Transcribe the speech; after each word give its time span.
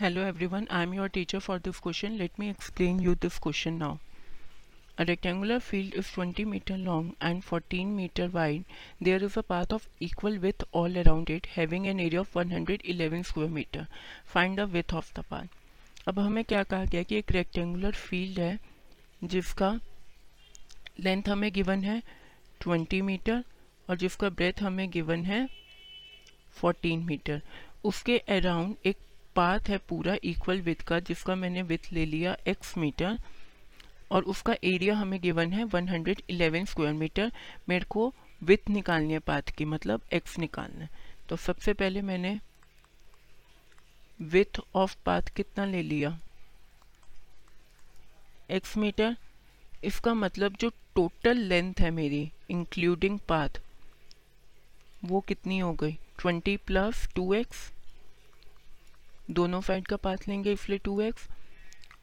Hello 0.00 0.20
everyone 0.46 0.66
I 0.70 0.82
am 0.82 0.92
your 0.94 1.08
teacher 1.14 1.38
for 1.38 1.58
this 1.58 1.78
question 1.78 2.12
let 2.18 2.38
me 2.40 2.48
explain 2.50 3.00
you 3.00 3.14
this 3.14 3.38
question 3.38 3.72
now 3.72 3.96
a 4.98 5.02
rectangular 5.02 5.58
field 5.58 5.94
is 5.94 6.12
twenty 6.14 6.44
metre 6.44 6.76
long 6.76 7.12
and 7.22 7.42
fourteen 7.42 7.88
metre 7.88 8.28
wide 8.28 8.64
there 9.02 9.24
is 9.24 9.38
a 9.38 9.42
path 9.42 9.72
of 9.72 9.88
equal 10.02 10.38
with 10.38 10.64
all 10.74 10.96
around 10.96 11.30
it 11.30 11.46
having 11.46 11.86
an 11.86 12.00
area 12.00 12.20
of 12.20 12.38
one 12.38 12.52
hundred 12.52 12.82
eleven 12.84 13.22
square 13.22 13.50
metre 13.50 13.86
find 14.26 14.56
the 14.60 14.68
with 14.70 14.94
of 14.94 15.12
the 15.20 15.24
path 15.30 16.08
अब 16.08 16.18
हमें 16.18 16.42
क्या 16.44 16.62
कहा 16.62 16.84
गया 16.84 17.02
कि 17.02 17.16
एक 17.16 17.32
rectangular 17.32 17.92
field 17.92 18.40
है, 18.40 18.58
जिसका 19.24 19.80
length 21.00 21.28
हमें 21.28 21.52
गिवन 21.52 21.84
है 21.84 22.02
ट्वेंटी 22.60 23.02
मीटर 23.02 23.44
और 23.88 23.96
जिसका 23.96 24.28
ब्रेथ 24.30 24.62
हमें 24.62 24.90
गिवन 24.90 25.24
है 25.24 25.48
फोर्टीन 26.52 27.04
मीटर 27.04 27.42
उसके 27.84 28.18
अराउंड 28.18 28.74
एक 28.86 28.96
पाथ 29.36 29.68
है 29.68 29.78
पूरा 29.78 30.16
इक्वल 30.24 30.60
विथ 30.60 30.82
का, 30.86 30.98
जिसका 31.00 31.34
मैंने 31.34 31.62
विथ 31.62 31.92
ले 31.92 32.06
लिया 32.06 32.36
एक्स 32.46 32.76
मीटर 32.78 33.18
और 34.10 34.22
उसका 34.22 34.52
एरिया 34.64 34.94
हमें 34.96 35.20
गिवन 35.20 35.52
है 35.52 35.64
111 35.64 36.66
स्क्वायर 36.66 36.92
मीटर 36.92 37.32
मेरे 37.68 37.84
को 37.84 38.14
विथ 38.42 38.70
निकालनी 38.70 39.12
है 39.12 39.18
पाथ 39.18 39.42
की 39.42 39.64
मतलब 39.64 40.02
एक्स 40.12 40.38
निकालना 40.38 40.84
है। 40.84 40.90
तो 41.28 41.36
सबसे 41.36 41.72
पहले 41.72 42.02
मैंने 42.02 42.40
विथ 44.20 44.60
ऑफ़ 44.74 44.96
पाथ 45.06 45.22
कितना 45.22 45.64
ले 45.64 45.82
लिया? 45.82 46.18
एक्स 48.50 48.76
मीटर 48.76 49.16
इसका 49.84 50.14
मतलब 50.14 50.56
जो 50.56 50.70
टोटल 50.94 51.38
लेंथ 51.38 51.74
है 51.80 51.90
मेरी 51.90 52.30
इंक्लूडिंग 52.50 53.18
पाथ 53.18 53.60
वो 55.04 55.20
कितनी 55.20 55.58
हो 55.58 55.72
गई? 55.72 55.98
20 56.18 56.56
प्लस 56.56 57.08
टू 57.14 57.34
एक्स 57.34 57.70
दोनों 59.30 59.60
साइड 59.60 59.86
का 59.86 59.96
पाथ 59.96 60.28
लेंगे, 60.28 60.52
इसलिए 60.52 60.78
टू 60.78 61.00
एक्स 61.00 61.28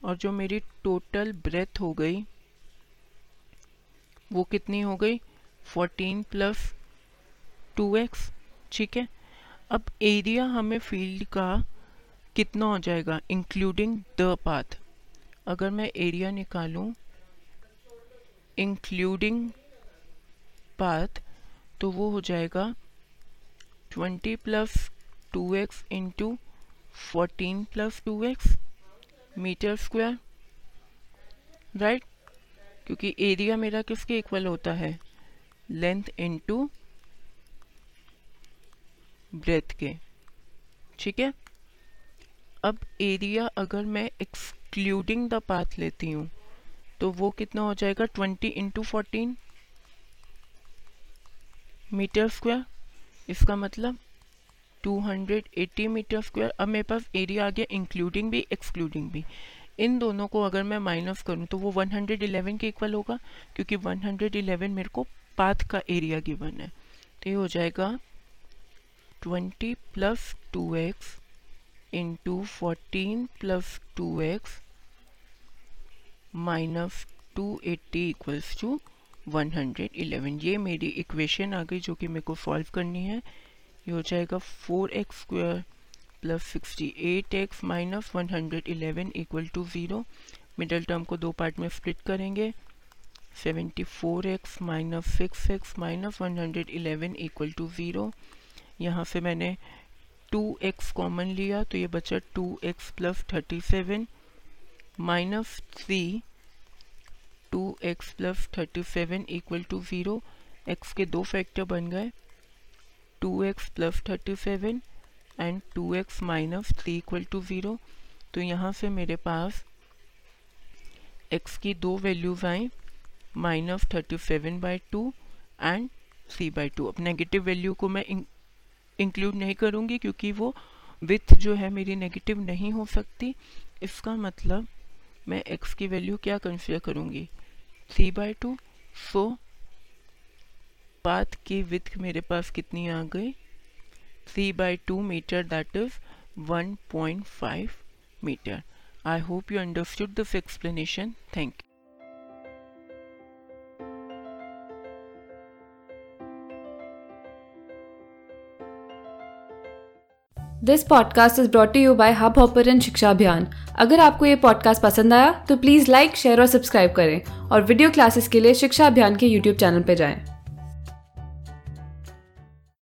और 0.04 0.18
जो 0.18 0.32
मेरी 0.32 0.60
टोटल 0.84 1.32
ब्रेथ 1.44 1.80
हो 1.82 1.92
गई, 1.94 2.24
वो 4.34 4.44
कितनी 4.52 4.82
हो 4.82 4.96
गई? 4.98 5.20
फोर्टीन 5.66 6.24
प्लस 6.32 6.72
टू 7.78 7.96
एक्स 7.98 8.30
ठीक 8.72 8.98
है? 8.98 9.08
अब 9.72 9.90
एरिया 10.02 10.46
हमें 10.48 10.78
फ़ील्ड 10.80 11.26
का 11.28 11.64
कितना 12.36 12.66
हो 12.66 12.78
जाएगा 12.80 13.20
इंक्लूडिंग 13.32 13.98
द 14.20 14.36
पाथ 14.46 14.78
अगर 15.48 15.70
मैं 15.70 15.90
एरिया 15.98 16.32
निकालूं 16.32 16.92
इंक्लूडिंग 18.58 19.50
पाथ 20.80 21.22
तो 21.82 21.90
वो 21.92 22.10
हो 22.12 22.22
जाएगा 22.22 22.74
twenty 23.92 24.36
plus 24.36 24.90
two 25.34 25.54
x 25.56 25.84
into 25.92 26.38
fourteen 26.98 27.64
plus 27.64 28.02
two 28.06 28.24
x 28.24 28.56
metre 29.38 29.76
square 29.76 30.18
right 31.76 32.04
क्योंकि 32.86 33.16
एरिया 33.20 33.56
मेरा 33.58 33.82
किसके 33.82 34.18
इक्वल 34.18 34.46
होता 34.48 34.74
है? 34.74 35.00
लेंथ 35.72 36.04
इनटू 36.20 36.70
ब्रेथ 39.36 39.76
के। 39.80 39.94
ठीक 41.00 41.20
है? 41.20 41.34
अब 42.64 42.80
एरिया 43.02 43.46
अगर 43.58 43.86
मैं 43.86 44.10
एक्सक्लूडिंग 44.22 45.30
द 45.30 45.40
पाथ 45.42 45.78
लेती 45.80 46.12
हूँ 46.12 46.30
तो 47.00 47.12
वो 47.12 47.30
कितना 47.32 47.62
हो 47.62 47.74
जाएगा? 47.74 48.06
Twenty 48.06 48.48
into 48.48 48.84
fourteen 48.84 49.38
metre 51.94 52.30
square 52.30 52.66
इसका 53.30 53.56
मतलब 53.56 53.98
280 54.84 55.88
मीटर 55.88 56.22
स्क्वायर 56.22 56.54
अब 56.60 56.68
मेरे 56.68 56.84
पास 56.84 57.10
एरिया 57.16 57.46
आ 57.46 57.50
गया 57.50 57.66
इंक्लूडिंग 57.72 58.32
भी 58.32 58.46
एक्सक्लूडिंग 58.52 59.10
भी। 59.12 59.24
इन 59.80 59.98
दोनों 60.00 60.28
को 60.28 60.42
अगर 60.42 60.64
मैं 60.64 60.80
माइनस 60.80 61.22
करूँ 61.22 61.46
तो 61.46 61.58
वो 61.58 61.72
111 61.74 62.58
के 62.60 62.68
इक्वल 62.68 62.94
होगा, 62.94 63.18
क्योंकि 63.56 63.78
111 63.78 64.70
मेरे 64.70 64.90
को 64.90 65.06
पाथ 65.38 65.68
का 65.70 65.82
एरिया 65.90 66.20
गिवन 66.20 66.62
है। 66.62 66.68
तो 66.68 67.30
ये 67.30 67.36
हो 67.36 67.48
जाएगा 67.48 67.98
20 69.22 69.76
plus 69.94 70.34
two 70.54 70.74
x 70.76 71.18
into 71.94 72.42
fourteen 72.44 73.26
plus 73.40 73.80
two 73.98 74.20
x 74.22 74.60
minus 76.38 77.06
two 77.36 77.60
eighty 77.66 78.10
equals 78.10 78.60
to 78.60 78.80
111 79.28 80.44
ये 80.44 80.58
मेरी 80.58 80.88
इक्वेशन 80.88 81.54
आ 81.54 81.64
गई, 81.64 81.80
जो 81.80 81.94
कि 81.96 82.08
मेरे 82.08 82.22
को 82.22 82.36
सॉल्व 82.36 82.66
करनी 82.74 83.04
है। 83.06 83.22
ये 83.88 83.94
हो 83.94 84.02
जाएगा 84.02 84.38
four 84.38 84.92
x 85.02 85.22
square 85.22 85.64
plus 86.22 86.44
sixty 86.44 86.94
eight 87.10 87.34
x 87.36 87.64
minus 87.64 88.12
one 88.16 88.30
hundred 88.30 88.68
eleven 88.70 89.12
equal 89.16 89.48
to 89.54 89.64
zero 89.66 90.04
middle 90.60 90.84
term 90.84 91.04
को 91.04 91.18
दो 91.18 91.32
पार्ट 91.40 91.60
में 91.60 91.68
स्प्लिट 91.70 92.02
करेंगे। 92.08 92.52
Seventy 93.44 93.84
four 93.84 94.28
x 94.28 94.62
minus 94.62 95.12
six 95.18 95.50
x 95.52 95.78
minus 95.80 96.22
one 96.22 96.38
hundred 96.40 96.70
eleven 96.70 97.16
equal 97.26 97.52
to 97.58 97.68
zero 97.78 98.12
यहाँ 98.82 99.04
से 99.06 99.22
मैंने 99.22 99.56
to 100.32 100.58
x 100.70 100.92
common 100.92 101.28
लिया 101.36 101.64
तो 101.64 101.78
ये 101.78 101.88
बचा 101.88 102.18
two 102.36 102.48
x 102.66 102.90
plus 102.98 103.24
thirty 103.34 103.60
seven 103.62 104.08
minus 105.00 105.60
three 105.78 106.02
two 107.52 107.76
x 107.86 108.14
plus 108.14 108.48
thirty 108.58 108.84
seven 108.84 109.26
equal 109.30 109.64
to 109.70 109.80
zero 109.84 110.22
x 110.70 110.94
के 110.94 111.06
दो 111.06 111.24
factor 111.24 111.64
बन 111.66 111.90
गए। 111.90 112.12
Two 113.22 113.44
x 113.44 113.70
plus 113.70 114.02
thirty 114.10 114.36
seven 114.36 114.82
and 115.40 115.62
two 115.76 115.94
x 115.96 116.22
minus 116.24 116.72
three 116.80 116.98
equal 116.98 117.24
to 117.32 117.42
zero 117.42 117.78
तो 118.34 118.42
यहाँ 118.42 118.72
से 118.72 118.90
मेरे 118.90 119.16
पास 119.26 119.64
एक्स 121.34 121.58
की 121.58 121.74
दो 121.74 121.96
values 121.98 122.46
I 122.46 122.70
minus 123.38 123.82
thirty 123.94 124.18
seven 124.18 124.60
by 124.60 124.78
two 124.92 125.14
and 125.62 125.90
C 126.30 126.50
by 126.50 126.70
two 126.70 126.86
अब 126.86 127.00
नेगेटिव 127.00 127.44
वैल्यू 127.44 127.74
को 127.74 127.90
मैं 127.90 128.06
इंक्लूड 129.00 129.36
नहीं 129.36 129.56
करूँगी 129.56 129.98
क्योंकि 129.98 130.32
वो 130.32 130.56
विथ 131.02 131.34
जो 131.38 131.54
है 131.56 131.70
मेरी 131.70 131.96
नेगेटिव 131.96 132.40
नहीं 132.42 132.72
हो 132.72 132.86
सकती। 132.86 133.34
इसका 133.84 134.16
मतलब 134.16 134.68
मैं 135.28 135.42
एक्स 135.44 135.74
की 135.74 135.88
वैल्यू 135.88 136.18
क्या 136.18 136.38
कंसिडर 136.38 136.80
करूँगी? 136.80 137.28
C 137.90 138.10
by 138.12 138.34
two 138.34 138.58
so 139.12 139.38
path 141.04 141.26
की 141.46 141.62
विथ 141.64 141.98
मेरे 141.98 142.22
पास 142.22 142.50
कितनी 142.50 142.88
आ 142.88 143.04
गई? 143.04 143.32
Three 144.28 144.54
by 144.54 144.78
two 144.78 145.02
metre 145.02 145.44
that 145.44 145.76
is 145.76 145.94
one 146.40 146.78
point 146.92 147.24
five 147.24 147.70
metre 148.24 148.62
I 149.06 149.20
hope 149.20 149.52
you 149.52 149.60
understood 149.60 150.10
this 150.10 150.36
explanation 150.36 151.14
thank 151.38 151.54
you 151.54 151.64
this 160.64 160.84
podcast 160.84 161.40
is 161.40 161.50
brought 161.50 161.76
you 161.76 161.96
by 161.96 162.12
Hubhopper 162.40 162.80
Shiksha 162.80 163.10
Abhiyan 163.10 163.48
अगर 163.76 164.00
आपको 164.00 164.26
ये 164.26 164.36
podcast 164.36 164.82
पसंद 164.82 165.14
आया 165.14 165.46
तो 165.50 165.58
प्लीज़ 165.58 165.92
लाइक 165.92 166.16
शेयर 166.16 166.42
और 166.42 166.48
subscribe 166.48 166.92
करें 166.92 167.22
और 167.24 167.62
video 167.62 167.90
classes 167.90 168.28
के 168.28 168.40
लिए 168.40 168.54
शिक्षा 168.54 168.88
अभियान 168.88 169.16
के 169.16 169.28
यूट्यूब 169.28 169.56
चैनल 169.56 169.84
पर 169.84 169.94
जाएँ। 169.94 170.37